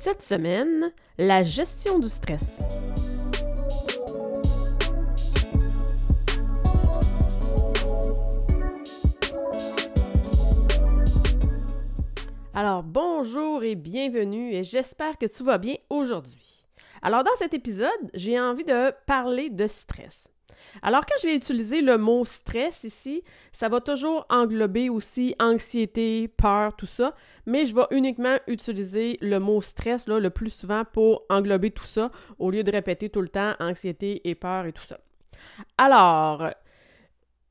[0.00, 2.56] Cette semaine, la gestion du stress.
[12.54, 16.64] Alors bonjour et bienvenue et j'espère que tu vas bien aujourd'hui.
[17.02, 20.28] Alors dans cet épisode, j'ai envie de parler de stress.
[20.82, 23.22] Alors, quand je vais utiliser le mot stress ici,
[23.52, 27.14] ça va toujours englober aussi anxiété, peur, tout ça,
[27.46, 31.84] mais je vais uniquement utiliser le mot stress là, le plus souvent pour englober tout
[31.84, 34.98] ça au lieu de répéter tout le temps anxiété et peur et tout ça.
[35.76, 36.48] Alors,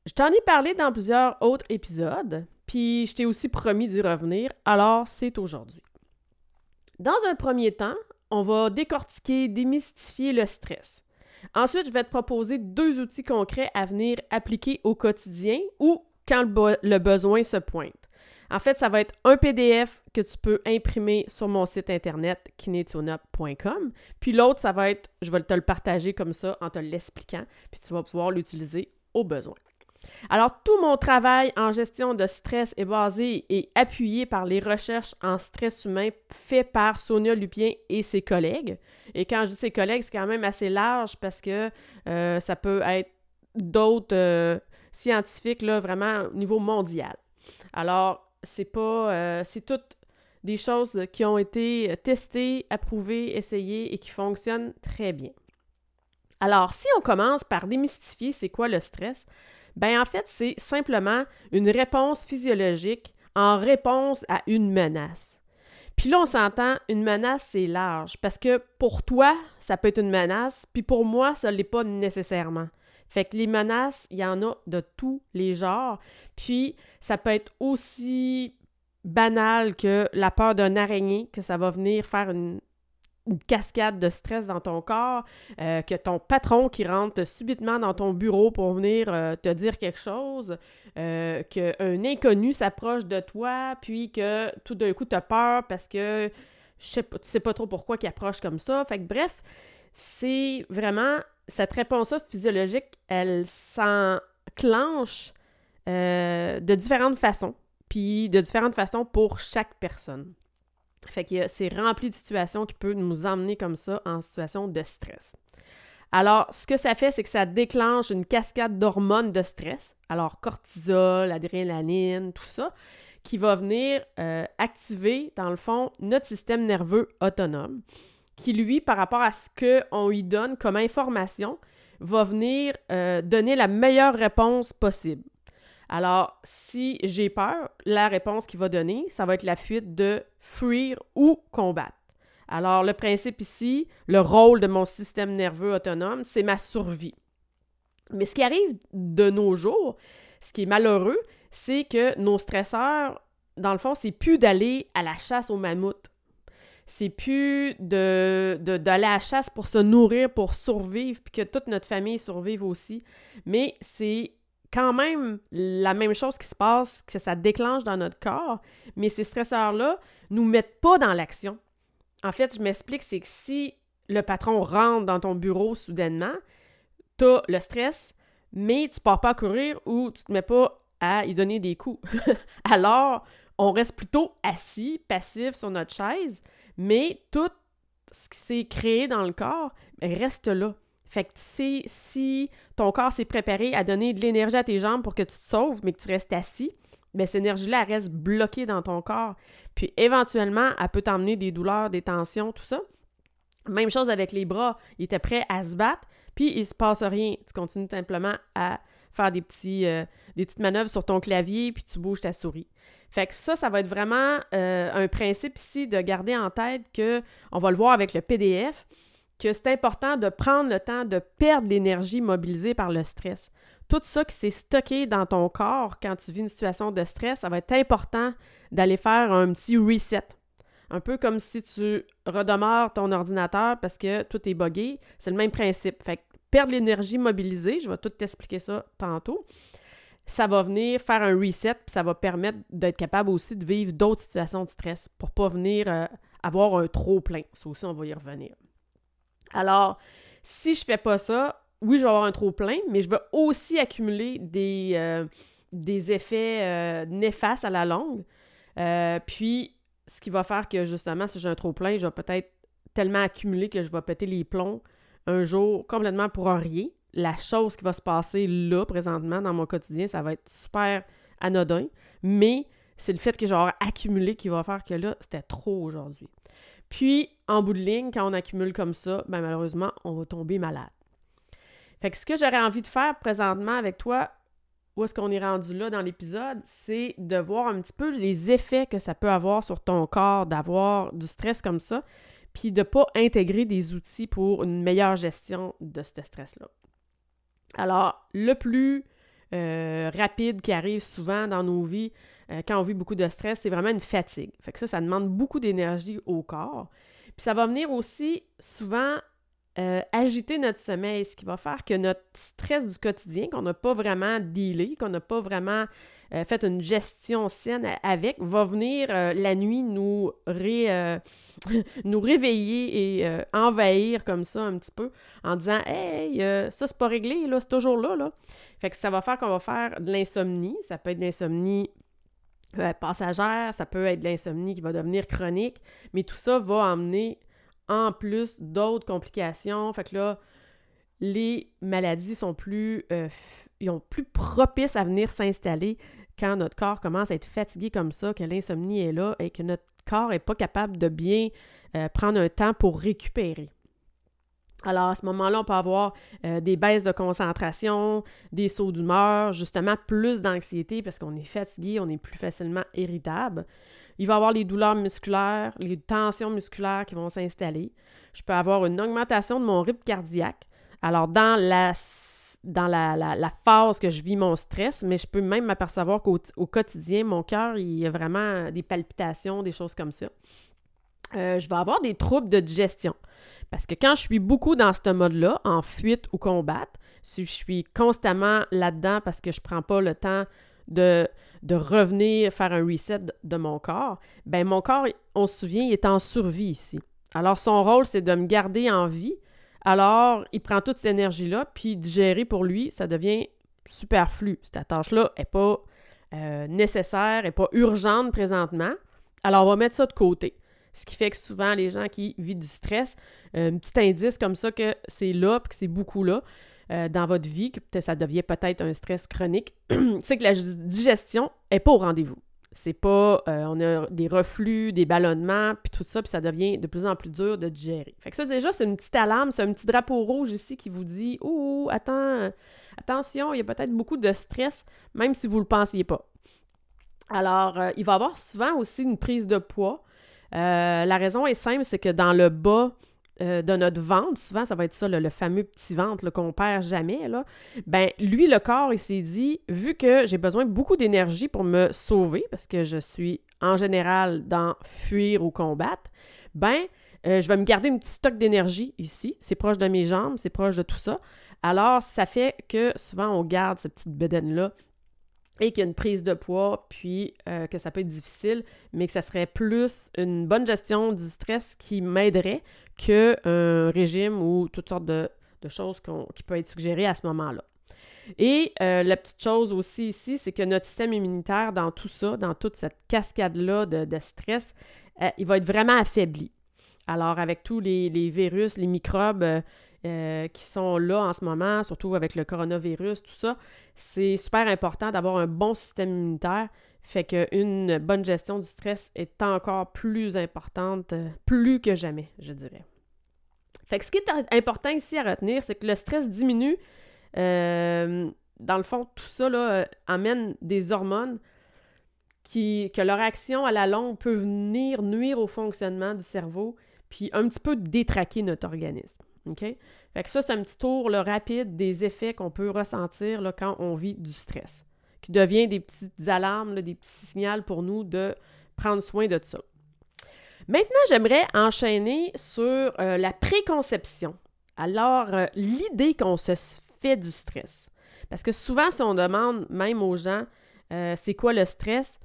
[0.06, 4.50] je t'en ai parlé dans plusieurs autres épisodes, puis je t'ai aussi promis d'y revenir,
[4.64, 5.82] alors c'est aujourd'hui.
[6.98, 7.96] Dans un premier temps,
[8.30, 11.02] on va décortiquer, démystifier le stress.
[11.54, 16.44] Ensuite, je vais te proposer deux outils concrets à venir appliquer au quotidien ou quand
[16.82, 17.92] le, besoin se pointe.
[18.50, 22.50] En fait, ça va être un PDF que tu peux imprimer sur mon site internet
[22.56, 23.92] kinetionup.com.
[24.20, 27.44] Puis l'autre, ça va être, je vais te le partager comme ça en te l'expliquant,
[27.70, 29.54] puis tu vas pouvoir l'utiliser au besoin.
[30.30, 35.14] Alors, tout mon travail en gestion de stress est basé et appuyé par les recherches
[35.22, 38.78] en stress humain faites par Sonia Lupien et ses collègues.
[39.14, 41.70] Et quand je dis ses collègues, c'est quand même assez large parce que
[42.08, 43.10] euh, ça peut être
[43.54, 44.58] d'autres euh,
[44.92, 47.16] scientifiques, là, vraiment au niveau mondial.
[47.72, 49.12] Alors, c'est pas...
[49.12, 49.96] Euh, c'est toutes
[50.44, 55.32] des choses qui ont été testées, approuvées, essayées et qui fonctionnent très bien.
[56.40, 59.26] Alors, si on commence par démystifier c'est quoi le stress,
[59.78, 65.38] ben en fait, c'est simplement une réponse physiologique en réponse à une menace.
[65.94, 70.00] Puis là, on s'entend, une menace, c'est large, parce que pour toi, ça peut être
[70.00, 72.68] une menace, puis pour moi, ça ne l'est pas nécessairement.
[73.08, 75.98] Fait que les menaces, il y en a de tous les genres,
[76.36, 78.54] puis ça peut être aussi
[79.04, 82.60] banal que la peur d'un araignée, que ça va venir faire une,
[83.28, 85.24] une cascade de stress dans ton corps,
[85.60, 89.78] euh, que ton patron qui rentre subitement dans ton bureau pour venir euh, te dire
[89.78, 90.56] quelque chose,
[90.98, 95.88] euh, qu'un inconnu s'approche de toi, puis que tout d'un coup tu as peur parce
[95.88, 96.30] que
[96.78, 98.84] je sais pas, tu sais pas trop pourquoi qu'il approche comme ça.
[98.88, 99.42] Fait que bref,
[99.94, 101.18] c'est vraiment
[101.48, 105.32] cette réponse-là physiologique, elle s'enclenche
[105.86, 107.54] de différentes façons,
[107.88, 110.34] puis de différentes façons pour chaque personne.
[111.08, 114.82] Fait que c'est rempli de situations qui peuvent nous emmener comme ça en situation de
[114.82, 115.32] stress.
[116.10, 119.94] Alors, ce que ça fait, c'est que ça déclenche une cascade d'hormones de stress.
[120.08, 122.72] Alors, cortisol, adrénaline, tout ça,
[123.22, 127.82] qui va venir euh, activer, dans le fond, notre système nerveux autonome,
[128.36, 131.58] qui, lui, par rapport à ce qu'on lui donne comme information,
[132.00, 135.24] va venir euh, donner la meilleure réponse possible.
[135.88, 140.22] Alors, si j'ai peur, la réponse qu'il va donner, ça va être la fuite de
[140.38, 141.94] fuir ou combattre.
[142.46, 147.14] Alors, le principe ici, le rôle de mon système nerveux autonome, c'est ma survie.
[148.10, 149.96] Mais ce qui arrive de nos jours,
[150.40, 151.18] ce qui est malheureux,
[151.50, 153.20] c'est que nos stresseurs,
[153.56, 156.10] dans le fond, c'est plus d'aller à la chasse aux mammouths.
[156.86, 161.86] C'est plus d'aller à la chasse pour se nourrir, pour survivre, puis que toute notre
[161.86, 163.02] famille survive aussi.
[163.44, 164.32] Mais c'est
[164.72, 168.60] quand même la même chose qui se passe, que ça déclenche dans notre corps,
[168.96, 169.98] mais ces stresseurs-là
[170.30, 171.58] nous mettent pas dans l'action.
[172.22, 173.74] En fait, je m'explique, c'est que si
[174.08, 176.34] le patron rentre dans ton bureau soudainement,
[177.18, 178.14] tu as le stress,
[178.52, 181.76] mais tu pars pas à courir ou tu te mets pas à y donner des
[181.76, 182.00] coups.
[182.64, 183.24] Alors,
[183.58, 186.42] on reste plutôt assis, passif sur notre chaise,
[186.76, 187.50] mais tout
[188.12, 190.74] ce qui s'est créé dans le corps reste là.
[191.08, 195.02] Fait que si, si ton corps s'est préparé à donner de l'énergie à tes jambes
[195.02, 196.72] pour que tu te sauves, mais que tu restes assis,
[197.14, 199.34] bien, cette énergie-là, reste bloquée dans ton corps.
[199.74, 202.80] Puis éventuellement, elle peut t'emmener des douleurs, des tensions, tout ça.
[203.68, 204.78] Même chose avec les bras.
[204.98, 206.02] Ils étaient prêts à se battre,
[206.34, 207.34] puis il se passe rien.
[207.46, 208.80] Tu continues simplement à
[209.12, 210.04] faire des, petits, euh,
[210.36, 212.68] des petites manœuvres sur ton clavier, puis tu bouges ta souris.
[213.10, 216.82] Fait que ça, ça va être vraiment euh, un principe ici de garder en tête
[216.92, 217.22] que,
[217.52, 218.86] on va le voir avec le PDF,
[219.38, 223.50] que c'est important de prendre le temps de perdre l'énergie mobilisée par le stress.
[223.88, 227.40] tout ça qui s'est stocké dans ton corps quand tu vis une situation de stress,
[227.40, 228.34] ça va être important
[228.70, 230.26] d'aller faire un petit reset.
[230.90, 235.00] Un peu comme si tu redémarres ton ordinateur parce que tout est buggé.
[235.18, 236.02] C'est le même principe.
[236.02, 239.46] Fait que perdre l'énergie mobilisée, je vais tout t'expliquer ça tantôt,
[240.26, 243.92] ça va venir faire un reset, puis ça va permettre d'être capable aussi de vivre
[243.92, 246.06] d'autres situations de stress pour pas venir euh,
[246.42, 247.42] avoir un trop plein.
[247.52, 248.54] Ça aussi, on va y revenir.
[249.52, 249.98] Alors,
[250.42, 253.20] si je fais pas ça, oui, je vais avoir un trop plein, mais je vais
[253.32, 255.26] aussi accumuler des, euh,
[255.72, 258.24] effets euh, néfastes à la longue.
[259.26, 259.74] puis,
[260.06, 262.50] ce qui va faire que justement, si j'ai un trop plein, je vais peut-être
[262.94, 264.82] tellement accumuler que je vais péter les plombs
[265.26, 266.86] un jour complètement pour rien.
[267.12, 271.04] La chose qui va se passer là, présentement, dans mon quotidien, ça va être super
[271.40, 271.86] anodin,
[272.22, 272.66] mais
[272.96, 276.28] c'est le fait que j'ai accumulé qui va faire que là, c'était trop aujourd'hui.
[276.88, 280.58] Puis, en bout de ligne, quand on accumule comme ça, ben malheureusement, on va tomber
[280.58, 280.88] malade.
[282.00, 284.30] Fait que ce que j'aurais envie de faire présentement avec toi,
[284.96, 288.50] où est-ce qu'on est rendu là dans l'épisode, c'est de voir un petit peu les
[288.50, 292.04] effets que ça peut avoir sur ton corps d'avoir du stress comme ça,
[292.52, 296.68] puis de ne pas intégrer des outils pour une meilleure gestion de ce stress-là.
[297.74, 299.04] Alors, le plus
[299.54, 302.12] euh, rapide qui arrive souvent dans nos vies
[302.50, 304.50] euh, quand on vit beaucoup de stress, c'est vraiment une fatigue.
[304.60, 306.88] Fait que ça, ça demande beaucoup d'énergie au corps.
[307.36, 309.16] Puis ça va venir aussi souvent
[309.78, 313.74] euh, agiter notre sommeil, ce qui va faire que notre stress du quotidien, qu'on n'a
[313.74, 315.84] pas vraiment dealé, qu'on n'a pas vraiment
[316.34, 320.32] euh, fait une gestion saine avec, va venir la nuit nous,
[322.04, 325.10] nous réveiller et envahir comme ça un petit peu
[325.44, 326.40] en disant Hey,
[326.72, 328.32] ça c'est pas réglé, là, c'est toujours là, là.
[328.80, 330.76] Fait que ça va faire qu'on va faire de l'insomnie.
[330.82, 331.90] Ça peut être de l'insomnie
[333.00, 335.80] passagère, ça peut être de l'insomnie qui va devenir chronique,
[336.12, 337.38] mais tout ça va emmener
[337.88, 339.92] en plus d'autres complications.
[339.92, 340.38] Fait que là,
[341.20, 343.28] les maladies sont plus, euh,
[344.10, 345.98] plus propices à venir s'installer
[346.38, 349.62] quand notre corps commence à être fatigué comme ça, que l'insomnie est là et que
[349.62, 351.48] notre corps n'est pas capable de bien
[351.96, 353.70] euh, prendre un temps pour récupérer.
[354.88, 356.14] Alors, à ce moment-là, on peut avoir
[356.46, 362.00] euh, des baisses de concentration, des sauts d'humeur, justement plus d'anxiété parce qu'on est fatigué,
[362.00, 363.66] on est plus facilement irritable.
[364.18, 367.92] Il va y avoir les douleurs musculaires, les tensions musculaires qui vont s'installer.
[368.32, 370.66] Je peux avoir une augmentation de mon rythme cardiaque.
[371.02, 371.92] Alors, dans la,
[372.64, 377.24] dans la, phase que je vis mon stress, mais je peux même m'apercevoir qu'au quotidien,
[377.24, 380.28] mon cœur, il y a vraiment des palpitations, des choses comme ça.
[381.36, 383.14] Euh, je vais avoir des troubles de digestion.
[383.70, 386.92] Parce que quand je suis beaucoup dans ce mode-là, en fuite ou combattre,
[387.22, 390.44] si je suis constamment là-dedans parce que je ne prends pas le temps
[390.88, 391.28] de,
[391.70, 396.06] revenir faire un reset de mon corps, ben mon corps, on se souvient, il est
[396.06, 396.98] en survie ici.
[397.34, 399.36] Alors son rôle, c'est de me garder en vie.
[399.82, 403.48] Alors, il prend toute cette énergie-là, puis digérer pour lui, ça devient
[403.86, 404.58] superflu.
[404.62, 405.80] Cette tâche-là n'est pas
[406.34, 408.92] euh, nécessaire, n'est pas urgente présentement.
[409.42, 410.54] Alors, on va mettre ça de côté.
[410.98, 413.14] Ce qui fait que souvent, les gens qui vivent du stress,
[413.56, 416.42] euh, un petit indice comme ça que c'est là, puis que c'est beaucoup là,
[416.90, 419.74] euh, dans votre vie, que ça devient peut-être un stress chronique,
[420.20, 422.38] c'est que la digestion n'est pas au rendez-vous.
[422.72, 426.78] C'est pas, euh, on a des reflux, des ballonnements, puis tout ça, puis ça devient
[426.78, 428.16] de plus en plus dur de digérer.
[428.18, 430.88] Fait que ça, déjà, c'est une petite alarme, c'est un petit drapeau rouge ici qui
[430.88, 432.50] vous dit Oh, attends,
[432.96, 434.84] attention, il y a peut-être beaucoup de stress,
[435.14, 436.28] même si vous ne le pensiez pas.
[437.30, 440.04] Alors, il va y avoir souvent aussi une prise de poids.
[440.52, 442.92] La raison est simple, c'est que dans le bas
[443.40, 446.82] euh, de notre ventre, souvent ça va être ça, le fameux petit ventre qu'on perd
[446.82, 447.20] jamais,
[447.86, 451.92] ben lui, le corps, il s'est dit, vu que j'ai besoin beaucoup d'énergie pour me
[451.92, 456.10] sauver, parce que je suis en général dans fuir ou combattre,
[456.56, 456.78] ben
[457.28, 460.34] euh, je vais me garder un petit stock d'énergie ici, c'est proche de mes jambes,
[460.36, 461.20] c'est proche de tout ça.
[461.62, 464.72] Alors, ça fait que souvent on garde cette petite bedaine-là
[465.60, 468.64] et qu'il y a une prise de poids, puis euh, que ça peut être difficile,
[468.92, 472.62] mais que ça serait plus une bonne gestion du stress qui m'aiderait
[472.96, 475.28] qu'un régime ou toutes sortes de,
[475.68, 476.00] choses
[476.34, 477.64] qui peuvent être suggérées à ce moment-là.
[478.38, 482.36] Et euh, la petite chose aussi ici, c'est que notre système immunitaire, dans tout ça,
[482.36, 484.74] dans toute cette cascade-là de, stress,
[485.22, 486.52] euh, il va être vraiment affaibli.
[487.06, 489.62] Alors, avec tous les, les virus, les microbes
[490.06, 493.56] euh, qui sont là en ce moment, surtout avec le coronavirus, tout ça,
[493.96, 496.68] c'est super important d'avoir un bon système immunitaire.
[497.02, 502.52] Fait qu'une bonne gestion du stress est encore plus importante, euh, plus que jamais, je
[502.52, 502.84] dirais.
[503.86, 506.76] Fait que ce qui est important ici à retenir, c'est que le stress diminue.
[507.36, 511.38] Euh, dans le fond, tout ça là, amène des hormones
[512.44, 516.76] qui, que leur action à la longue peut venir nuire au fonctionnement du cerveau,
[517.08, 519.22] puis un petit peu détraquer notre organisme.
[519.48, 519.60] OK?
[519.60, 523.94] Fait que ça, c'est un petit tour rapide des effets qu'on peut ressentir quand on
[523.94, 524.84] vit du stress,
[525.20, 528.34] qui devient des petites alarmes, des petits signaux pour nous de
[528.76, 529.60] prendre soin de ça.
[530.68, 534.36] Maintenant, j'aimerais enchaîner sur euh, la préconception.
[534.76, 536.52] Alors, euh, l'idée qu'on se
[537.00, 537.88] fait du stress.
[538.28, 540.44] Parce que souvent, si on demande même aux gens
[540.92, 542.18] euh, c'est quoi le stress,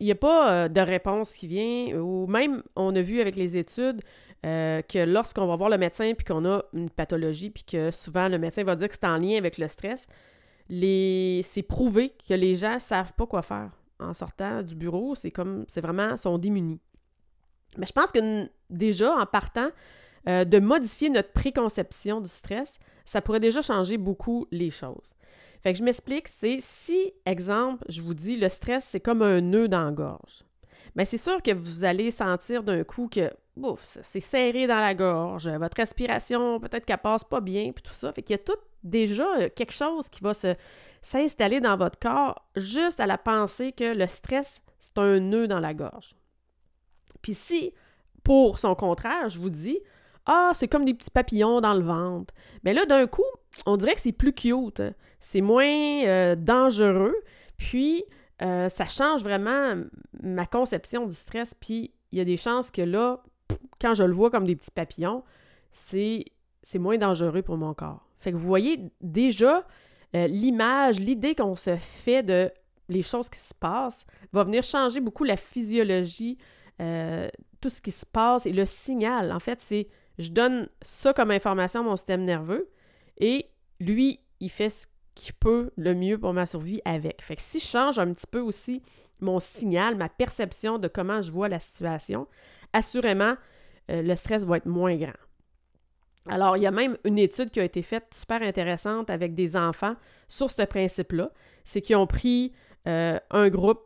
[0.00, 3.56] il n'y a pas de réponse qui vient, ou même on a vu avec les
[3.56, 4.02] études
[4.42, 8.38] que lorsqu'on va voir le médecin puis qu'on a une pathologie, puis que souvent le
[8.38, 10.06] médecin va dire que c'est en lien avec le stress,
[10.68, 15.14] c'est prouvé que les gens ne savent pas quoi faire en sortant du bureau.
[15.14, 16.80] C'est comme, c'est vraiment, sont démunis.
[17.76, 19.68] Mais je pense que déjà, en partant,
[20.28, 22.72] euh, de modifier notre préconception du stress,
[23.04, 25.14] ça pourrait déjà changer beaucoup les choses.
[25.62, 29.40] Fait que je m'explique, c'est si, exemple, je vous dis, le stress, c'est comme un
[29.40, 30.42] nœud dans la gorge.
[30.94, 34.94] Mais c'est sûr que vous allez sentir d'un coup que, bouf, c'est serré dans la
[34.94, 38.12] gorge, votre respiration, peut-être qu'elle passe pas bien, puis tout ça.
[38.12, 40.32] Fait qu'il y a tout déjà euh, quelque chose qui va
[41.02, 45.60] s'installer dans votre corps juste à la pensée que le stress, c'est un nœud dans
[45.60, 46.14] la gorge.
[47.22, 47.72] Puis si,
[48.22, 49.80] pour son contraire, je vous dis,
[50.26, 52.34] ah, c'est comme des petits papillons dans le ventre.
[52.64, 53.24] Mais là, d'un coup,
[53.64, 54.82] on dirait que c'est plus cute.
[55.20, 57.16] C'est moins euh, dangereux.
[57.56, 58.04] Puis,
[58.42, 59.76] euh, ça change vraiment
[60.22, 61.54] ma conception du stress.
[61.54, 63.22] Puis, il y a des chances que là,
[63.80, 65.22] quand je le vois comme des petits papillons,
[65.70, 66.24] c'est
[66.74, 68.06] moins dangereux pour mon corps.
[68.18, 69.66] Fait que vous voyez déjà
[70.14, 72.50] euh, l'image, l'idée qu'on se fait de
[72.88, 76.38] les choses qui se passent va venir changer beaucoup la physiologie
[76.80, 77.28] euh,
[77.60, 79.32] tout ce qui se passe et le signal.
[79.32, 82.70] En fait, c'est je donne ça comme information à mon système nerveux
[83.18, 87.22] et lui, il fait ce qu'il peut le mieux pour ma survie avec.
[87.22, 88.82] Fait que si je change un petit peu aussi
[89.20, 92.28] mon signal, ma perception de comment je vois la situation,
[92.72, 93.34] assurément,
[93.90, 95.12] euh, le stress va être moins grand.
[96.28, 99.56] Alors, il y a même une étude qui a été faite super intéressante avec des
[99.56, 99.94] enfants
[100.26, 101.30] sur ce principe-là.
[101.64, 102.52] C'est qu'ils ont pris
[102.88, 103.80] euh, un groupe,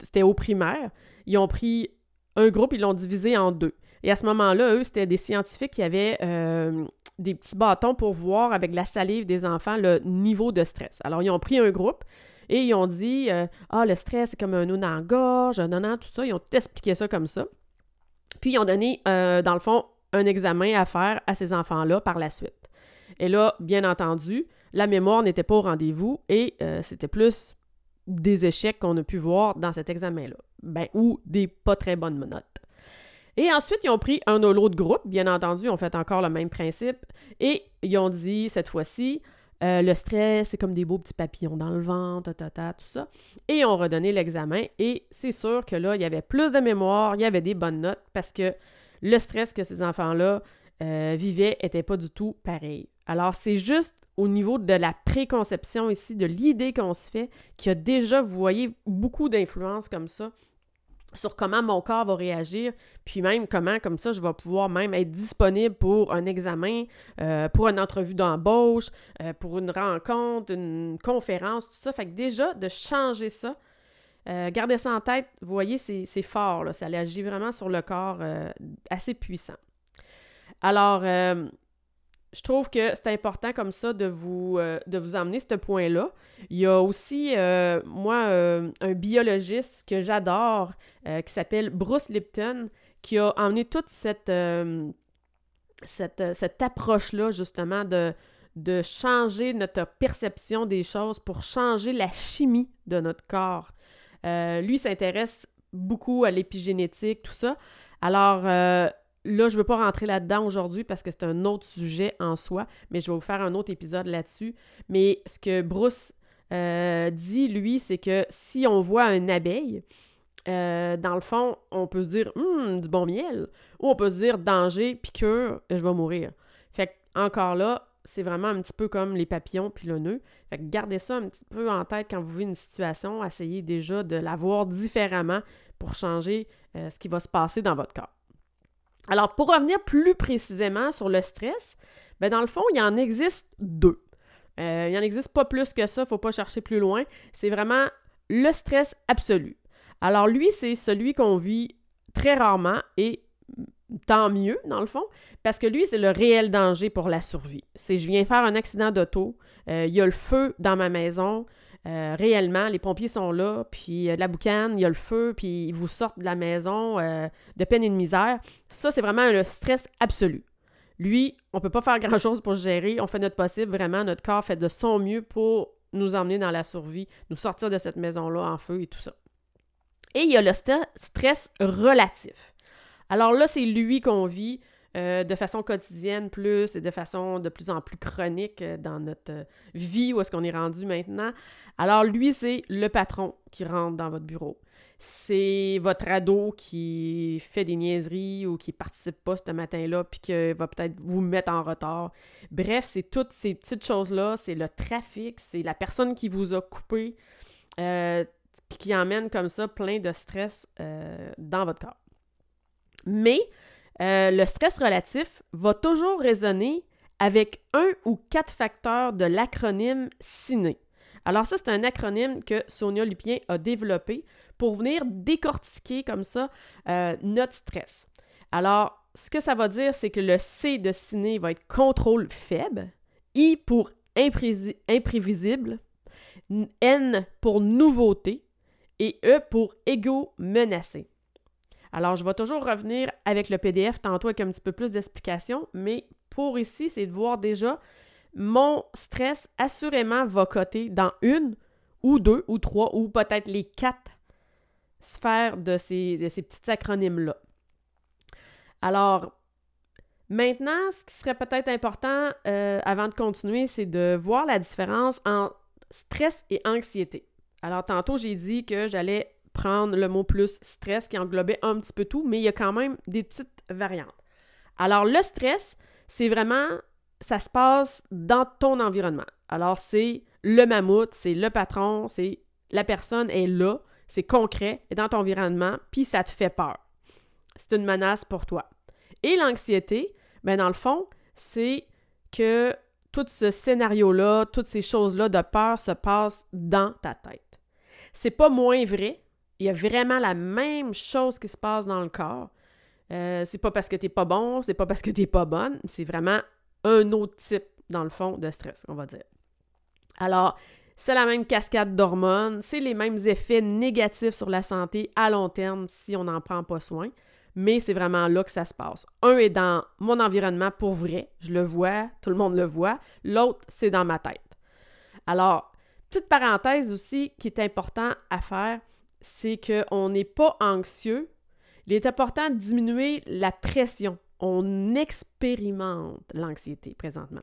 [0.00, 0.90] c'était au primaire,
[1.26, 1.90] ils ont pris
[2.36, 3.74] un groupe, ils l'ont divisé en deux.
[4.04, 6.84] Et à ce moment-là, eux, c'était des scientifiques qui avaient euh,
[7.18, 10.98] des petits bâtons pour voir avec la salive des enfants le niveau de stress.
[11.02, 12.04] Alors, ils ont pris un groupe
[12.48, 13.30] et ils ont dit
[13.70, 16.26] Ah, le stress, c'est comme un nœud dans gorge, non, non, tout ça.
[16.26, 17.46] Ils ont expliqué ça comme ça.
[18.40, 22.00] Puis, ils ont donné, euh, dans le fond, un examen à faire à ces enfants-là
[22.00, 22.70] par la suite.
[23.18, 27.56] Et là, bien entendu, la mémoire n'était pas au rendez-vous et c'était plus
[28.06, 32.18] des échecs qu'on a pu voir dans cet examen-là ben, ou des pas très bonnes
[32.18, 32.44] notes.
[33.36, 36.28] Et ensuite, ils ont pris un ou l'autre groupe, bien entendu, ont fait encore le
[36.28, 37.04] même principe,
[37.40, 39.22] et ils ont dit cette fois-ci,
[39.64, 43.08] euh, le stress, c'est comme des beaux petits papillons dans le ventre, ta, tout ça.
[43.48, 46.60] Et ils ont redonné l'examen, et c'est sûr que là, il y avait plus de
[46.60, 48.54] mémoire, il y avait des bonnes notes, parce que
[49.00, 50.42] le stress que ces enfants-là
[50.82, 52.88] euh, vivaient n'était pas du tout pareil.
[53.06, 57.70] Alors, c'est juste au niveau de la préconception ici, de l'idée qu'on se fait, qui
[57.70, 60.30] a déjà, vous voyez, beaucoup d'influence comme ça
[61.14, 62.72] sur comment mon corps va réagir,
[63.04, 66.84] puis même comment, comme ça, je vais pouvoir même être disponible pour un examen,
[67.20, 68.88] euh, pour une entrevue d'embauche,
[69.22, 71.92] euh, pour une rencontre, une conférence, tout ça.
[71.92, 73.56] Fait que déjà, de changer ça,
[74.28, 78.20] euh, gardez ça en tête, vous voyez, c'est fort, ça agit vraiment sur le corps
[78.90, 79.56] assez puissant.
[80.62, 81.02] Alors,
[82.34, 86.10] je trouve que c'est important comme ça de vous, euh, de vous emmener ce point-là.
[86.50, 90.72] Il y a aussi, euh, moi, euh, un biologiste que j'adore
[91.04, 92.70] qui s'appelle Bruce Lipton
[93.02, 94.32] qui a emmené toute cette,
[95.82, 98.14] cette, cette approche-là, justement, de,
[98.56, 103.70] de changer notre perception des choses pour changer la chimie de notre corps.
[104.24, 107.58] lui s'intéresse beaucoup à l'épigénétique, tout ça.
[108.00, 108.44] Alors,
[109.24, 112.36] Là, je ne veux pas rentrer là-dedans aujourd'hui parce que c'est un autre sujet en
[112.36, 114.54] soi, mais je vais vous faire un autre épisode là-dessus.
[114.88, 116.12] Mais ce que Bruce
[116.52, 119.82] euh, dit, lui, c'est que si on voit un abeille,
[120.46, 123.48] euh, dans le fond, on peut se dire hum, du bon miel,
[123.80, 126.32] ou on peut se dire danger, piqûre, je vais mourir.
[126.72, 130.20] Fait encore là, c'est vraiment un petit peu comme les papillons puis le nœud.
[130.50, 133.24] Fait que gardez ça un petit peu en tête quand vous vivez une situation.
[133.24, 135.40] Essayez déjà de la voir différemment
[135.78, 138.12] pour changer euh, ce qui va se passer dans votre corps.
[139.08, 141.76] Alors, pour revenir plus précisément sur le stress,
[142.20, 144.02] ben dans le fond, il y en existe deux.
[144.60, 146.78] Euh, il n'y en existe pas plus que ça, il ne faut pas chercher plus
[146.78, 147.04] loin.
[147.32, 147.86] C'est vraiment
[148.30, 149.56] le stress absolu.
[150.00, 151.76] Alors, lui, c'est celui qu'on vit
[152.14, 153.24] très rarement et
[154.06, 155.04] tant mieux, dans le fond,
[155.42, 157.64] parce que lui, c'est le réel danger pour la survie.
[157.74, 159.36] C'est je viens faire un accident d'auto,
[159.68, 161.46] euh, il y a le feu dans ma maison,
[161.86, 165.34] euh, réellement, les pompiers sont là, puis de la boucane, il y a le feu,
[165.36, 168.38] puis ils vous sortent de la maison euh, de peine et de misère.
[168.68, 170.44] Ça, c'est vraiment le stress absolu.
[170.98, 173.00] Lui, on peut pas faire grand-chose pour gérer.
[173.00, 174.02] On fait notre possible, vraiment.
[174.02, 177.78] Notre corps fait de son mieux pour nous emmener dans la survie, nous sortir de
[177.78, 179.14] cette maison-là en feu et tout ça.
[180.14, 182.54] Et il y a le stress relatif.
[183.10, 184.60] Alors là, c'est lui qu'on vit
[184.96, 189.00] euh, de façon quotidienne plus et de façon de plus en plus chronique euh, dans
[189.00, 191.32] notre euh, vie, où est-ce qu'on est rendu maintenant.
[191.78, 194.56] Alors lui, c'est le patron qui rentre dans votre bureau.
[195.00, 200.52] C'est votre ado qui fait des niaiseries ou qui participe pas ce matin-là puis qui
[200.52, 202.12] va peut-être vous mettre en retard.
[202.52, 204.36] Bref, c'est toutes ces petites choses-là.
[204.36, 207.16] C'est le trafic, c'est la personne qui vous a coupé
[207.76, 210.68] puis qui emmène comme ça plein de stress
[211.36, 212.00] dans votre corps.
[213.04, 213.40] Mais
[214.00, 216.84] euh, le stress relatif va toujours résonner
[217.18, 220.74] avec un ou quatre facteurs de l'acronyme CINE.
[221.24, 224.24] Alors ça, c'est un acronyme que Sonia Lupien a développé
[224.58, 226.50] pour venir décortiquer comme ça
[226.88, 228.06] euh, notre stress.
[228.52, 232.28] Alors, ce que ça va dire, c'est que le C de CINE va être contrôle
[232.30, 232.90] faible,
[233.34, 235.78] I pour imprévisible,
[236.80, 238.44] N pour nouveauté
[238.98, 241.08] et E pour égo menacé.
[241.92, 245.68] Alors, je vais toujours revenir avec le PDF tantôt avec un petit peu plus d'explications,
[245.72, 247.80] mais pour ici, c'est de voir déjà
[248.34, 251.54] mon stress assurément va coter dans une
[252.02, 254.10] ou deux ou trois ou peut-être les quatre
[255.00, 257.36] sphères de ces, de ces petits acronymes-là.
[258.82, 259.32] Alors,
[260.28, 265.20] maintenant, ce qui serait peut-être important euh, avant de continuer, c'est de voir la différence
[265.24, 265.56] entre
[265.90, 267.26] stress et anxiété.
[267.62, 271.92] Alors, tantôt, j'ai dit que j'allais prendre le mot plus stress qui englobait un petit
[271.94, 274.14] peu tout, mais il y a quand même des petites variantes.
[274.76, 276.66] Alors, le stress, c'est vraiment,
[277.20, 279.24] ça se passe dans ton environnement.
[279.48, 284.96] Alors, c'est le mammouth, c'est le patron, c'est la personne est là, c'est concret, est
[284.96, 286.76] dans ton environnement, puis ça te fait peur.
[287.56, 288.68] C'est une menace pour toi.
[289.22, 291.86] Et l'anxiété, ben dans le fond, c'est
[292.30, 292.74] que
[293.12, 297.60] tout ce scénario-là, toutes ces choses-là de peur se passent dans ta tête.
[298.12, 299.23] C'est pas moins vrai,
[299.64, 302.50] il y a vraiment la même chose qui se passe dans le corps.
[303.10, 305.80] Euh, c'est pas parce que t'es pas bon, c'est pas parce que t'es pas bonne,
[305.86, 306.40] c'est vraiment
[306.84, 309.24] un autre type, dans le fond, de stress, on va dire.
[310.18, 310.58] Alors,
[310.96, 315.48] c'est la même cascade d'hormones, c'est les mêmes effets négatifs sur la santé à long
[315.48, 317.08] terme si on n'en prend pas soin,
[317.54, 319.06] mais c'est vraiment là que ça se passe.
[319.22, 322.98] Un est dans mon environnement pour vrai, je le vois, tout le monde le voit,
[323.24, 324.42] l'autre, c'est dans ma tête.
[325.26, 325.72] Alors,
[326.10, 328.80] petite parenthèse aussi qui est important à faire,
[329.24, 331.30] c'est qu'on n'est pas anxieux.
[331.86, 334.18] Il est important de diminuer la pression.
[334.38, 337.40] On expérimente l'anxiété présentement.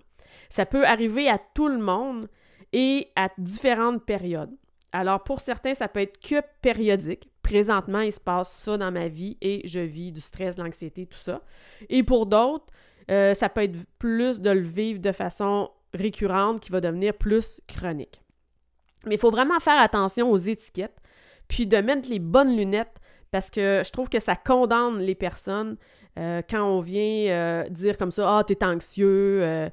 [0.50, 2.30] Ça peut arriver à tout le monde
[2.72, 4.52] et à différentes périodes.
[4.91, 7.30] Alors pour certains, ça peut être que périodique.
[7.41, 11.08] Présentement, il se passe ça dans ma vie et je vis du stress, de l'anxiété,
[11.08, 11.41] tout ça.
[11.89, 12.67] Et pour d'autres,
[13.10, 17.60] euh, ça peut être plus de le vivre de façon récurrente qui va devenir plus
[17.67, 18.22] chronique.
[19.08, 21.01] Mais il faut vraiment faire attention aux étiquettes
[21.52, 25.76] puis de mettre les bonnes lunettes parce que je trouve que ça condamne les personnes
[26.18, 29.70] euh, quand on vient euh, dire comme ça Ah, t'es anxieux, euh,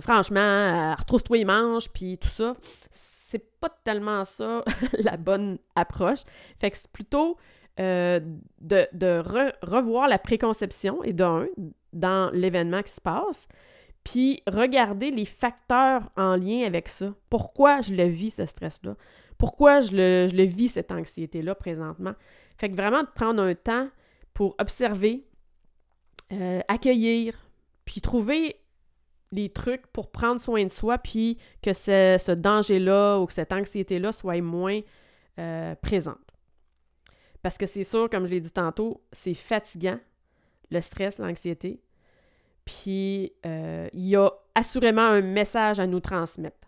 [0.00, 2.54] franchement, retrousse-toi les manches, puis tout ça.
[2.90, 4.64] C'est pas tellement ça
[4.98, 6.20] la bonne approche.
[6.60, 7.36] Fait que c'est plutôt
[7.76, 9.22] de,
[9.62, 11.46] revoir la préconception et d'un
[11.92, 13.48] dans l'événement qui se passe,
[14.02, 17.12] puis regarder les facteurs en lien avec ça.
[17.28, 18.94] Pourquoi je le vis, ce stress-là?
[19.38, 22.14] Pourquoi je le, vis, cette anxiété-là, présentement.
[22.58, 23.88] Fait que vraiment de prendre un temps
[24.34, 25.24] pour observer,
[26.32, 27.34] euh, accueillir,
[27.84, 28.56] puis trouver
[29.30, 34.10] les trucs pour prendre soin de soi, puis que ce, danger-là ou que cette anxiété-là
[34.10, 34.80] soit moins
[35.38, 36.18] euh, présente.
[37.42, 40.00] Parce que c'est sûr, comme je l'ai dit tantôt, c'est fatigant,
[40.70, 41.80] le stress, l'anxiété.
[42.64, 46.67] Puis euh, il y a assurément un message à nous transmettre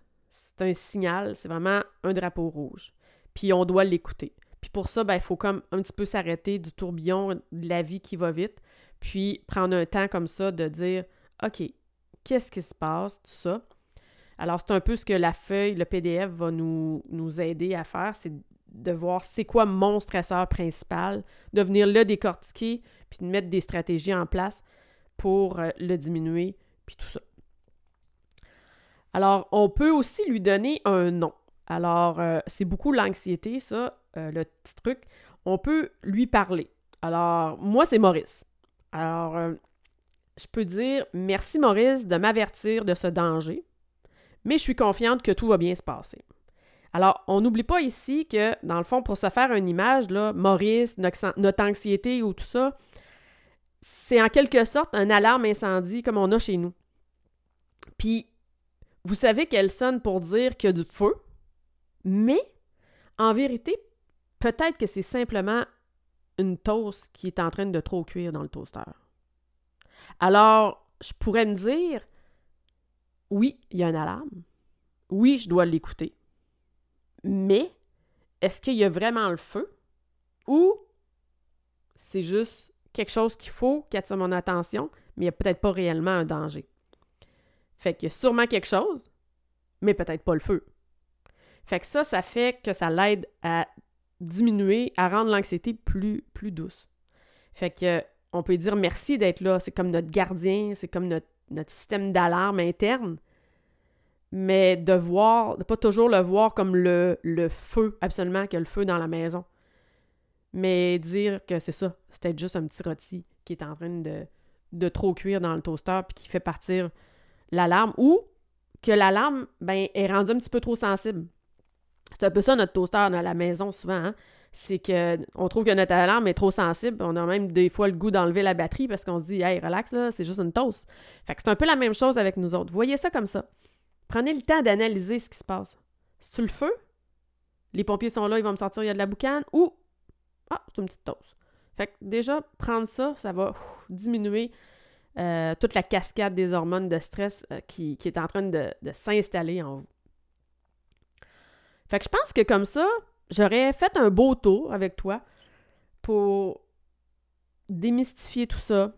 [0.62, 2.92] un signal, c'est vraiment un drapeau rouge.
[3.34, 4.34] Puis on doit l'écouter.
[4.60, 7.82] Puis pour ça, ben, il faut comme un petit peu s'arrêter du tourbillon de la
[7.82, 8.60] vie qui va vite,
[9.00, 11.04] puis prendre un temps comme ça de dire
[11.42, 11.62] OK,
[12.24, 13.62] qu'est-ce qui se passe, tout ça.
[14.38, 17.84] Alors, c'est un peu ce que la feuille, le PDF va nous, nous aider à
[17.84, 18.32] faire, c'est
[18.72, 23.60] de voir c'est quoi mon stresseur principal, de venir le décortiquer, puis de mettre des
[23.60, 24.62] stratégies en place
[25.16, 27.20] pour euh, le diminuer, puis tout ça.
[29.12, 31.32] Alors, on peut aussi lui donner un nom.
[31.66, 34.98] Alors, euh, c'est beaucoup l'anxiété, ça, euh, le petit truc.
[35.44, 36.70] On peut lui parler.
[37.02, 38.44] Alors, moi, c'est Maurice.
[38.92, 39.54] Alors, euh,
[40.36, 43.64] je peux dire merci Maurice de m'avertir de ce danger,
[44.44, 46.24] mais je suis confiante que tout va bien se passer.
[46.92, 50.32] Alors, on n'oublie pas ici que, dans le fond, pour se faire une image, là,
[50.32, 52.76] Maurice, notre, anxiété ou tout ça,
[53.80, 56.72] c'est en quelque sorte un alarme incendie comme on a chez nous.
[57.96, 58.26] Puis,
[59.04, 61.14] vous savez qu'elle sonne pour dire qu'il y a du feu,
[62.04, 62.40] mais
[63.18, 63.76] en vérité,
[64.38, 65.64] peut-être que c'est simplement
[66.38, 68.80] une toast qui est en train de trop cuire dans le toaster.
[70.18, 72.06] Alors, je pourrais me dire,
[73.30, 74.42] oui, il y a une alarme.
[75.10, 76.14] Oui, je dois l'écouter.
[77.24, 77.74] Mais,
[78.40, 79.70] est-ce qu'il y a vraiment le feu?
[80.46, 80.74] Ou
[81.94, 85.60] c'est juste quelque chose qu'il faut qui attire mon attention, mais il n'y a peut-être
[85.60, 86.69] pas réellement un danger?
[87.80, 89.10] Fait qu'il y a sûrement quelque chose,
[89.80, 90.66] mais peut-être pas le feu.
[91.64, 93.66] Fait que ça, ça fait que ça l'aide à
[94.20, 96.86] diminuer, à rendre l'anxiété plus, plus douce.
[97.54, 99.58] Fait que on peut dire merci d'être là.
[99.60, 101.26] C'est comme notre gardien, c'est comme notre,
[101.68, 103.16] système d'alarme interne.
[104.30, 107.16] Mais de voir, de pas toujours le voir comme le,
[107.48, 109.44] feu, absolument, a le feu dans la maison.
[110.52, 114.26] Mais dire que c'est ça, c'est juste un petit rôti qui est en train de,
[114.72, 116.90] de trop cuire dans le toaster puis qui fait partir
[117.52, 118.20] l'alarme ou
[118.82, 121.26] que l'alarme ben, est rendue un petit peu trop sensible.
[122.12, 123.94] C'est un peu ça notre toaster dans la maison souvent.
[123.94, 124.14] Hein.
[124.52, 127.02] C'est qu'on trouve que notre alarme est trop sensible.
[127.04, 129.60] On a même des fois le goût d'enlever la batterie parce qu'on se dit Hey,
[129.60, 130.90] relax, là, c'est juste une toast.
[131.24, 132.72] Fait que c'est un peu la même chose avec nous autres.
[132.72, 133.48] Voyez ça comme ça.
[134.08, 135.78] Prenez le temps d'analyser ce qui se passe.
[136.18, 136.72] C'est-tu le feu?
[137.72, 139.44] Les pompiers sont là, ils vont me sortir, il y a de la boucane.
[139.52, 139.72] Ou
[140.50, 141.36] Ah, c'est une petite toast.
[141.76, 143.54] Fait que déjà, prendre ça, ça va
[143.88, 144.50] diminuer
[145.20, 149.62] euh, toute la cascade des hormones de stress euh, qui, est en train de, s'installer
[149.62, 149.86] en vous.
[151.88, 152.86] Fait que je pense que comme ça,
[153.30, 155.20] j'aurais fait un beau tour avec toi
[156.00, 156.62] pour
[157.68, 158.92] démystifier tout ça,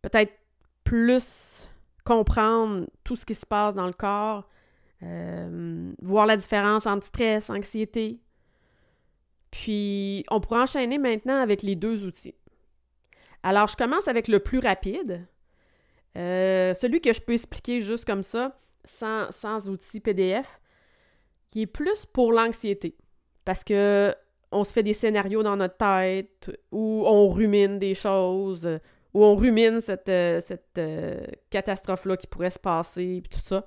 [0.00, 0.32] peut-être
[0.82, 1.68] plus
[2.04, 4.48] comprendre tout ce qui se passe dans le corps,
[5.04, 8.20] euh, voir la différence entre stress, anxiété.
[9.52, 12.34] Puis, on pourrait enchaîner maintenant avec les deux outils.
[13.44, 15.26] Alors, je commence avec le plus rapide,
[16.16, 20.60] euh, celui que je peux expliquer juste comme ça, sans, sans outils PDF,
[21.50, 22.96] qui est plus pour l'anxiété.
[23.44, 24.14] Parce que
[24.50, 28.68] on se fait des scénarios dans notre tête, où on rumine des choses,
[29.14, 31.20] où on rumine cette, euh, cette euh,
[31.50, 33.66] catastrophe-là qui pourrait se passer, puis tout ça.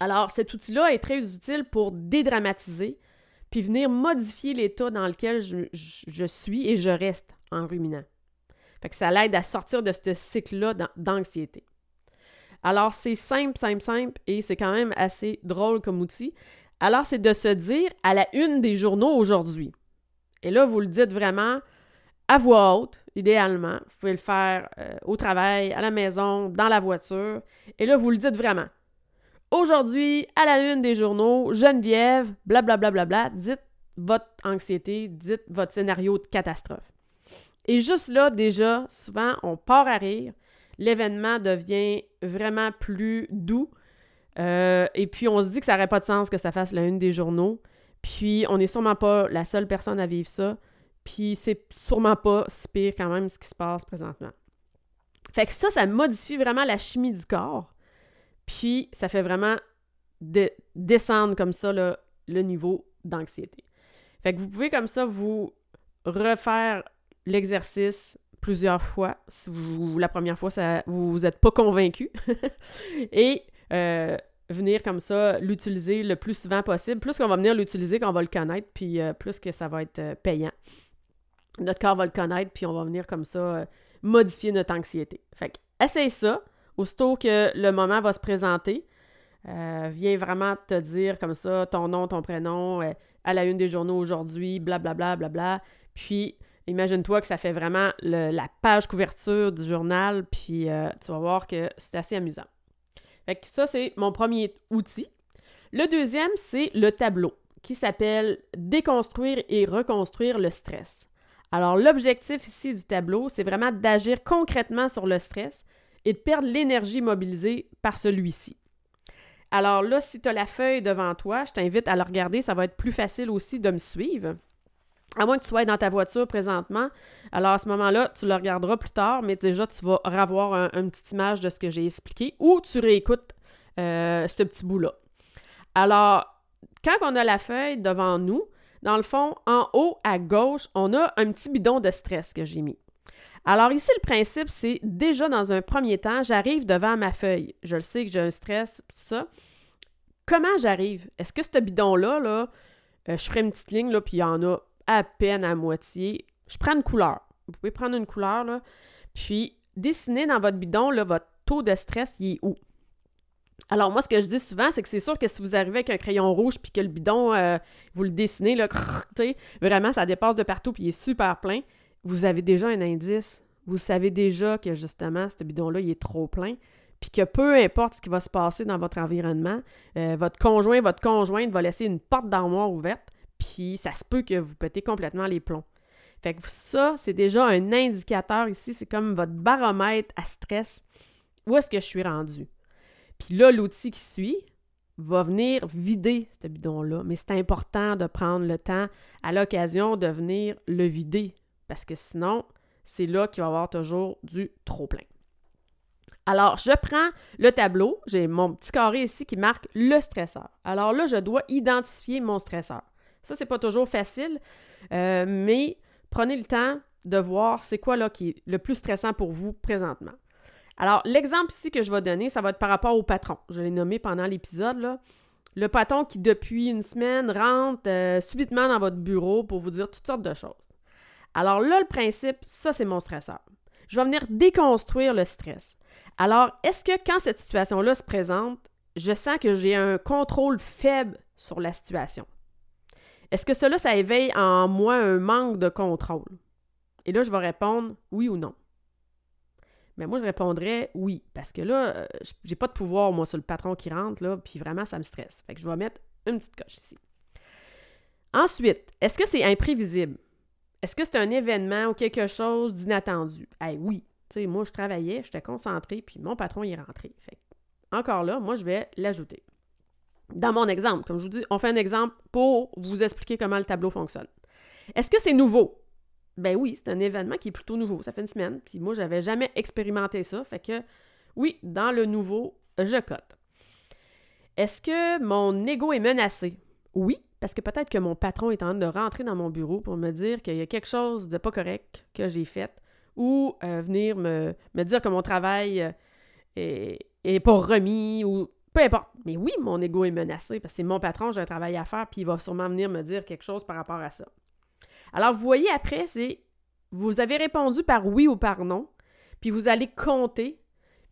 [0.00, 2.98] Alors, cet outil-là est très utile pour dédramatiser,
[3.50, 8.04] puis venir modifier l'état dans lequel je, je suis et je reste en ruminant.
[8.80, 11.64] Fait que ça l'aide à sortir de ce cycle-là d'anxiété.
[12.62, 16.34] Alors, c'est simple, simple, simple et c'est quand même assez drôle comme outil.
[16.78, 19.72] Alors, c'est de se dire à la une des journaux aujourd'hui.
[20.42, 21.60] Et là, vous le dites vraiment
[22.28, 23.78] à voix haute, idéalement.
[23.86, 27.42] Vous pouvez le faire euh, au travail, à la maison, dans la voiture.
[27.78, 28.66] Et là, vous le dites vraiment.
[29.50, 33.60] Aujourd'hui, à la une des journaux, Geneviève, blablabla, bla, bla, bla, dites
[33.96, 36.92] votre anxiété, dites votre scénario de catastrophe.
[37.66, 40.32] Et juste là, déjà, souvent, on part à rire.
[40.78, 43.70] L'événement devient vraiment plus doux.
[44.38, 46.72] Euh, et puis, on se dit que ça n'aurait pas de sens que ça fasse
[46.72, 47.60] la une des journaux.
[48.02, 50.56] Puis, on n'est sûrement pas la seule personne à vivre ça.
[51.04, 54.30] Puis, c'est sûrement pas si pire quand même ce qui se passe présentement.
[55.32, 57.74] Fait que ça, ça modifie vraiment la chimie du corps.
[58.46, 59.56] Puis, ça fait vraiment
[60.74, 63.64] descendre comme ça le niveau d'anxiété.
[64.22, 65.52] Fait que vous pouvez comme ça vous
[66.04, 66.82] refaire
[67.26, 69.50] l'exercice plusieurs fois si
[69.98, 72.10] la première fois, ça, vous n'êtes pas convaincu.
[73.12, 74.16] et euh,
[74.48, 77.00] venir comme ça l'utiliser le plus souvent possible.
[77.00, 79.82] Plus qu'on va venir l'utiliser, qu'on va le connaître, puis euh, plus que ça va
[79.82, 80.52] être euh, payant.
[81.58, 83.66] Notre corps va le connaître, puis on va venir comme ça
[84.02, 85.20] modifier notre anxiété.
[85.34, 86.42] Fait que, essaye ça.
[86.76, 88.86] Aussitôt que le moment va se présenter,
[89.44, 92.80] viens vraiment te dire comme ça ton nom, ton prénom,
[93.24, 95.60] à la une des journaux aujourd'hui, blablabla, blablabla.
[95.94, 96.36] Puis
[96.70, 101.48] Imagine-toi que ça fait vraiment la page couverture du journal, puis euh, tu vas voir
[101.48, 102.44] que c'est assez amusant.
[103.26, 105.08] Fait que ça, c'est mon premier outil.
[105.72, 111.08] Le deuxième, c'est le tableau, qui s'appelle Déconstruire et reconstruire le stress.
[111.50, 115.64] Alors, l'objectif ici du tableau, c'est vraiment d'agir concrètement sur le stress
[116.04, 118.56] et de perdre l'énergie mobilisée par celui-ci.
[119.50, 122.54] Alors là, si tu as la feuille devant toi, je t'invite à la regarder, ça
[122.54, 124.36] va être plus facile aussi de me suivre.
[125.16, 126.88] À moins que tu sois dans ta voiture présentement,
[127.32, 130.90] alors à ce moment-là, tu le regarderas plus tard, mais déjà, tu vas revoir une
[130.90, 133.34] petite image de ce que j'ai expliqué ou tu réécoutes
[133.78, 134.92] euh, ce petit bout-là.
[135.74, 136.26] Alors,
[136.84, 138.44] quand on a la feuille devant nous,
[138.82, 142.44] dans le fond, en haut à gauche, on a un petit bidon de stress que
[142.44, 142.78] j'ai mis.
[143.44, 147.54] Alors ici, le principe, c'est déjà dans un premier temps, j'arrive devant ma feuille.
[147.62, 149.26] Je le sais que j'ai un stress, tout ça.
[150.26, 151.10] Comment j'arrive?
[151.18, 152.48] Est-ce que ce bidon-là, là,
[153.08, 154.58] euh, je ferai une petite ligne, là, puis il y en a
[154.90, 156.26] à peine à moitié.
[156.48, 157.20] Je prends une couleur.
[157.46, 158.60] Vous pouvez prendre une couleur, là,
[159.14, 162.56] puis dessiner dans votre bidon, là, votre taux de stress, il est où?
[163.68, 165.78] Alors, moi, ce que je dis souvent, c'est que c'est sûr que si vous arrivez
[165.78, 167.58] avec un crayon rouge puis que le bidon, euh,
[167.94, 168.68] vous le dessinez, là,
[169.62, 171.60] vraiment, ça dépasse de partout puis il est super plein,
[172.02, 173.40] vous avez déjà un indice.
[173.66, 176.56] Vous savez déjà que, justement, ce bidon-là, il est trop plein
[177.00, 179.60] puis que peu importe ce qui va se passer dans votre environnement,
[179.96, 183.09] euh, votre conjoint, votre conjointe va laisser une porte d'armoire ouverte,
[183.40, 185.64] puis ça se peut que vous pétez complètement les plombs.
[186.22, 190.84] Fait que ça, c'est déjà un indicateur ici, c'est comme votre baromètre à stress.
[191.46, 192.46] Où est-ce que je suis rendu?
[193.18, 194.36] Puis là, l'outil qui suit
[194.98, 197.02] va venir vider ce bidon-là.
[197.04, 198.86] Mais c'est important de prendre le temps
[199.22, 201.34] à l'occasion de venir le vider.
[201.68, 202.44] Parce que sinon,
[202.84, 205.04] c'est là qu'il va y avoir toujours du trop plein.
[206.26, 210.50] Alors, je prends le tableau, j'ai mon petit carré ici qui marque le stresseur.
[210.64, 212.82] Alors là, je dois identifier mon stresseur.
[213.22, 214.40] Ça, c'est pas toujours facile,
[214.92, 215.76] euh, mais
[216.10, 219.52] prenez le temps de voir c'est quoi là qui est le plus stressant pour vous
[219.52, 220.12] présentement.
[220.76, 223.36] Alors, l'exemple ici que je vais donner, ça va être par rapport au patron.
[223.50, 224.98] Je l'ai nommé pendant l'épisode,
[225.54, 229.90] Le patron qui, depuis une semaine, rentre euh, subitement dans votre bureau pour vous dire
[229.90, 230.70] toutes sortes de choses.
[231.34, 233.40] Alors là, le principe, ça, c'est mon stresseur.
[233.88, 235.76] Je vais venir déconstruire le stress.
[236.16, 238.58] Alors, est-ce que quand cette situation-là se présente,
[238.96, 242.26] je sens que j'ai un contrôle faible sur la situation?
[243.30, 246.38] Est-ce que cela, ça éveille en moi un manque de contrôle?
[247.04, 248.54] Et là, je vais répondre oui ou non.
[249.96, 252.06] Mais moi, je répondrais oui, parce que là, euh,
[252.44, 255.02] j'ai pas de pouvoir, moi, sur le patron qui rentre, là, puis vraiment, ça me
[255.02, 255.42] stresse.
[255.46, 256.96] Fait que je vais mettre une petite coche ici.
[258.32, 260.16] Ensuite, est-ce que c'est imprévisible?
[260.82, 263.48] Est-ce que c'est un événement ou quelque chose d'inattendu?
[263.62, 264.04] Eh oui.
[264.30, 267.12] Tu sais, moi, je travaillais, j'étais concentrée, puis mon patron y est rentré.
[267.18, 267.38] Fait
[267.92, 269.42] encore là, moi, je vais l'ajouter.
[270.34, 273.58] Dans mon exemple, comme je vous dis, on fait un exemple pour vous expliquer comment
[273.58, 274.26] le tableau fonctionne.
[274.94, 275.80] Est-ce que c'est nouveau?
[276.36, 278.02] Ben oui, c'est un événement qui est plutôt nouveau.
[278.02, 278.60] Ça fait une semaine.
[278.64, 280.44] Puis moi, j'avais jamais expérimenté ça.
[280.44, 280.82] Fait que
[281.36, 283.36] oui, dans le nouveau, je cote.
[284.56, 286.56] Est-ce que mon ego est menacé?
[286.94, 289.80] Oui, parce que peut-être que mon patron est en train de rentrer dans mon bureau
[289.80, 292.70] pour me dire qu'il y a quelque chose de pas correct que j'ai fait
[293.16, 295.92] ou euh, venir me, dire que mon travail euh,
[296.56, 299.08] est, est, pas remis ou peu importe.
[299.24, 301.84] Mais oui, mon ego est menacé parce que c'est mon patron, j'ai un travail à
[301.84, 304.26] faire, puis il va sûrement venir me dire quelque chose par rapport à ça.
[305.12, 306.40] Alors, vous voyez après, c'est
[306.92, 308.88] vous avez répondu par oui ou par non,
[309.40, 310.60] puis vous allez compter.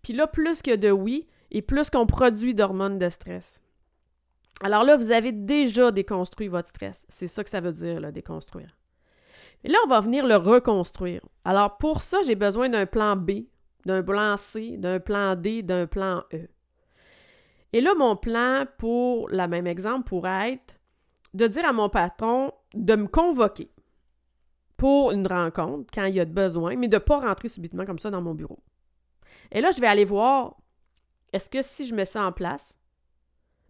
[0.03, 3.61] Puis là, plus que de oui, et plus qu'on produit d'hormones de stress.
[4.61, 7.07] Alors là, vous avez déjà déconstruit votre stress.
[7.09, 8.77] C'est ça que ça veut dire, là, déconstruire.
[9.65, 11.23] Et là, on va venir le reconstruire.
[11.45, 13.47] Alors pour ça, j'ai besoin d'un plan B,
[13.87, 16.49] d'un plan C, d'un plan D, d'un plan E.
[17.73, 20.77] Et là, mon plan pour le même exemple pourrait être
[21.35, 23.71] de dire à mon patron de me convoquer
[24.77, 27.99] pour une rencontre quand il y a besoin, mais de ne pas rentrer subitement comme
[27.99, 28.61] ça dans mon bureau.
[29.51, 30.57] Et là, je vais aller voir,
[31.33, 32.75] est-ce que si je mets ça en place,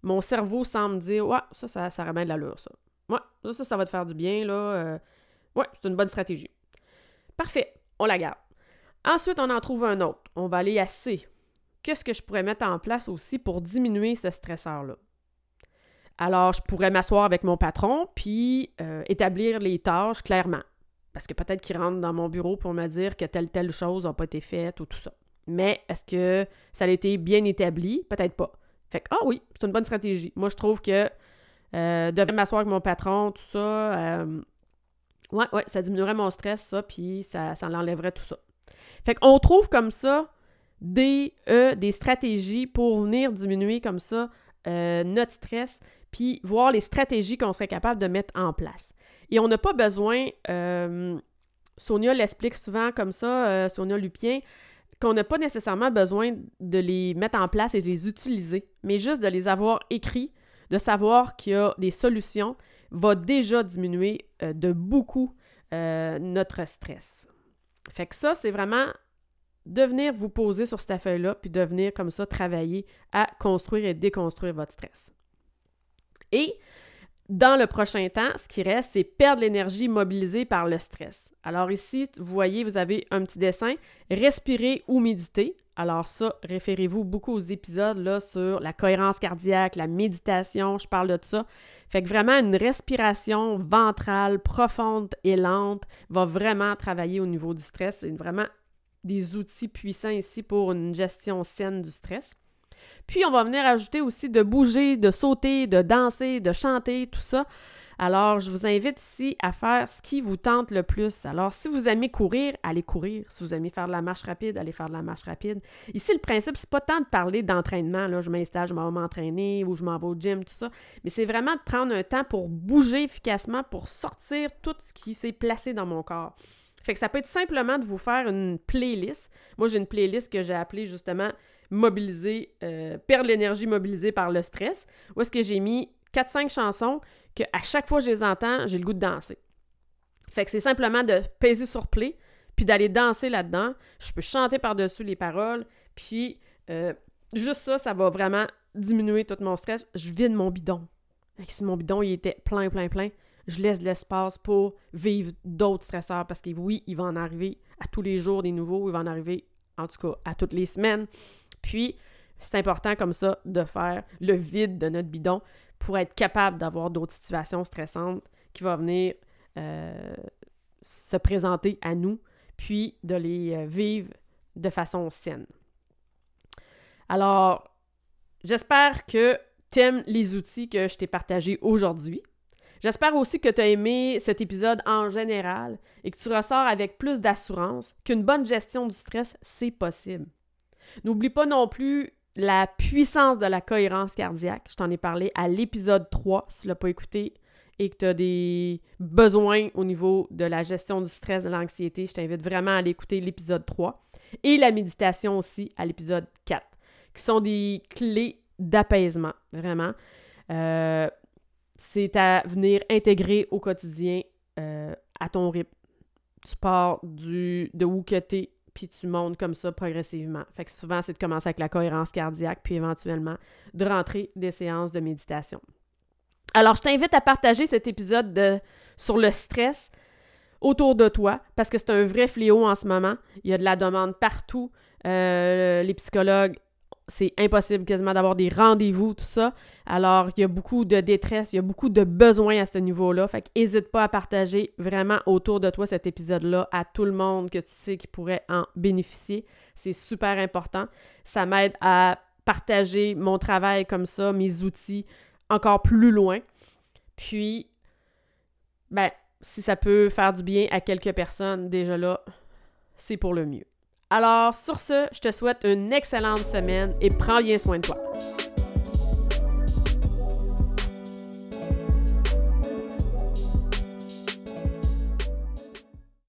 [0.02, 2.70] mon cerveau semble dire, ouais, ça, ça, ça ramène de l'allure, ça.
[3.08, 4.52] Ouais, ça, ça, va te faire du bien, là.
[4.52, 4.98] Euh,
[5.56, 6.50] ouais, c'est une bonne stratégie.
[7.37, 8.38] Parfait, on la garde.
[9.04, 10.20] Ensuite, on en trouve un autre.
[10.37, 11.26] On va aller à C.
[11.88, 14.96] Qu'est-ce que je pourrais mettre en place aussi pour diminuer ce stresseur-là?
[16.18, 20.61] Alors, je pourrais m'asseoir avec mon patron puis euh, établir les tâches clairement.
[21.14, 24.05] Parce que peut-être qu'il rentre dans mon bureau pour me dire que telle telle chose
[24.05, 25.14] n'a pas été faite ou tout ça.
[25.46, 28.05] Mais est-ce que ça a été bien établi?
[28.11, 28.53] Peut-être pas.
[28.90, 30.31] Fait que, ah oui, c'est une bonne stratégie.
[30.37, 31.09] Moi, je trouve que
[31.74, 34.42] euh, de m'asseoir avec mon patron, tout ça, euh,
[35.33, 38.37] ouais, ouais, ça diminuerait mon stress, ça, puis ça, ça l'enlèverait tout ça.
[39.07, 40.31] Fait qu'on trouve comme ça
[40.80, 44.30] des, euh, des stratégies pour venir diminuer comme ça
[44.66, 48.92] euh, notre stress, puis voir les stratégies qu'on serait capable de mettre en place.
[49.30, 51.18] Et on n'a pas besoin, euh,
[51.76, 54.40] Sonia l'explique souvent comme ça, euh, Sonia Lupien,
[55.00, 58.98] qu'on n'a pas nécessairement besoin de les mettre en place et de les utiliser, mais
[58.98, 60.32] juste de les avoir écrits,
[60.70, 62.56] de savoir qu'il y a des solutions,
[62.90, 65.34] va déjà diminuer de beaucoup
[65.72, 67.28] notre stress.
[67.90, 68.86] Fait que ça, c'est vraiment
[69.68, 73.87] de venir vous poser sur cette feuille-là, puis de venir comme ça travailler à construire
[73.87, 75.12] et déconstruire votre stress.
[76.33, 76.54] Et
[77.28, 81.31] dans le prochain temps, ce qui reste, c'est perdre l'énergie mobilisée par le stress.
[81.42, 83.74] Alors ici, vous voyez, vous avez un petit dessin,
[84.11, 85.57] respirer ou méditer.
[85.76, 91.09] Alors ça, référez-vous beaucoup aux épisodes là, sur la cohérence cardiaque, la méditation, je parle
[91.09, 91.46] de ça.
[91.88, 97.62] Fait que vraiment, une respiration ventrale profonde et lente va vraiment travailler au niveau du
[97.62, 97.98] stress.
[98.00, 98.46] C'est vraiment
[99.09, 102.31] des outils puissants ici pour une gestion saine du stress.
[103.09, 107.18] Puis, on va venir ajouter aussi de bouger, de sauter, de danser, de chanter, tout
[107.18, 107.44] ça.
[108.01, 111.27] Alors, je vous invite ici à faire ce qui vous tente le plus.
[111.27, 113.25] Alors, si vous aimez courir, allez courir.
[113.29, 115.61] Si vous aimez faire de la marche rapide, allez faire de la marche rapide.
[115.92, 119.01] Ici, le principe, c'est pas tant de parler d'entraînement, là, je m'installe, je m'en vais
[119.01, 120.71] m'entraîner ou je m'en vais au gym, tout ça,
[121.03, 125.14] mais c'est vraiment de prendre un temps pour bouger efficacement, pour sortir tout ce qui
[125.14, 126.37] s'est placé dans mon corps.
[126.88, 129.29] Fait que ça peut être simplement de vous faire une playlist.
[129.59, 131.31] Moi, j'ai une playlist que j'ai appelée justement
[131.68, 137.03] mobiliser, euh, perdre l'énergie mobilisée par le stress, où est-ce que j'ai mis 4-5 chansons
[137.37, 139.37] que à chaque fois que je les entends, j'ai le goût de danser.
[140.31, 142.16] Fait que c'est simplement de peser sur play,
[142.57, 143.74] puis d'aller danser là-dedans.
[143.98, 146.94] Je peux chanter par-dessus les paroles, puis euh,
[147.35, 149.87] juste ça, ça va vraiment diminuer tout mon stress.
[149.94, 150.88] Je vide mon bidon.
[151.46, 153.11] si mon bidon il était plein, plein, plein,
[153.48, 157.58] je laisse de l'espace pour vivre d'autres stresseurs parce que oui, il va en arriver
[157.80, 159.46] à tous les jours des nouveaux, il va en arriver
[159.78, 161.06] en tout cas à toutes les semaines.
[161.62, 161.96] Puis,
[162.38, 165.40] c'est important comme ça de faire le vide de notre bidon
[165.78, 169.14] pour être capable d'avoir d'autres situations stressantes qui vont venir
[169.56, 170.14] euh,
[170.82, 172.20] se présenter à nous,
[172.56, 174.12] puis de les euh, vivre
[174.56, 175.46] de façon saine.
[177.08, 177.70] Alors,
[178.44, 179.38] j'espère que
[179.70, 182.22] tu aimes les outils que je t'ai partagés aujourd'hui.
[182.80, 186.98] J'espère aussi que tu as aimé cet épisode en général et que tu ressors avec
[186.98, 190.26] plus d'assurance qu'une bonne gestion du stress, c'est possible.
[191.04, 194.68] N'oublie pas non plus la puissance de la cohérence cardiaque.
[194.70, 197.34] Je t'en ai parlé à l'épisode 3, si tu ne l'as pas écouté
[197.80, 202.06] et que tu as des besoins au niveau de la gestion du stress, de l'anxiété,
[202.06, 204.04] je t'invite vraiment à aller écouter l'épisode 3.
[204.42, 206.66] Et la méditation aussi à l'épisode 4,
[207.14, 209.92] qui sont des clés d'apaisement, vraiment.
[210.50, 211.08] Euh,
[211.78, 214.20] c'est à venir intégrer au quotidien
[214.58, 215.70] euh, à ton rythme.
[216.44, 220.42] Tu pars du, de où que es, puis tu montes comme ça progressivement.
[220.56, 223.36] Fait que souvent, c'est de commencer avec la cohérence cardiaque, puis éventuellement
[223.74, 225.60] de rentrer des séances de méditation.
[226.52, 228.60] Alors, je t'invite à partager cet épisode de,
[228.96, 229.90] sur le stress
[230.60, 233.14] autour de toi, parce que c'est un vrai fléau en ce moment.
[233.44, 234.72] Il y a de la demande partout.
[235.06, 236.58] Euh, les psychologues
[237.09, 239.55] c'est impossible quasiment d'avoir des rendez-vous, tout ça.
[239.87, 242.79] Alors, il y a beaucoup de détresse, il y a beaucoup de besoins à ce
[242.79, 243.27] niveau-là.
[243.27, 247.51] Fait qu'hésite pas à partager vraiment autour de toi cet épisode-là à tout le monde
[247.51, 249.47] que tu sais qui pourrait en bénéficier.
[249.75, 250.87] C'est super important.
[251.25, 255.07] Ça m'aide à partager mon travail comme ça, mes outils
[255.49, 256.40] encore plus loin.
[257.16, 257.68] Puis,
[258.90, 262.21] ben, si ça peut faire du bien à quelques personnes, déjà là,
[262.97, 263.64] c'est pour le mieux.
[264.11, 267.99] Alors, sur ce, je te souhaite une excellente semaine et prends bien soin de toi.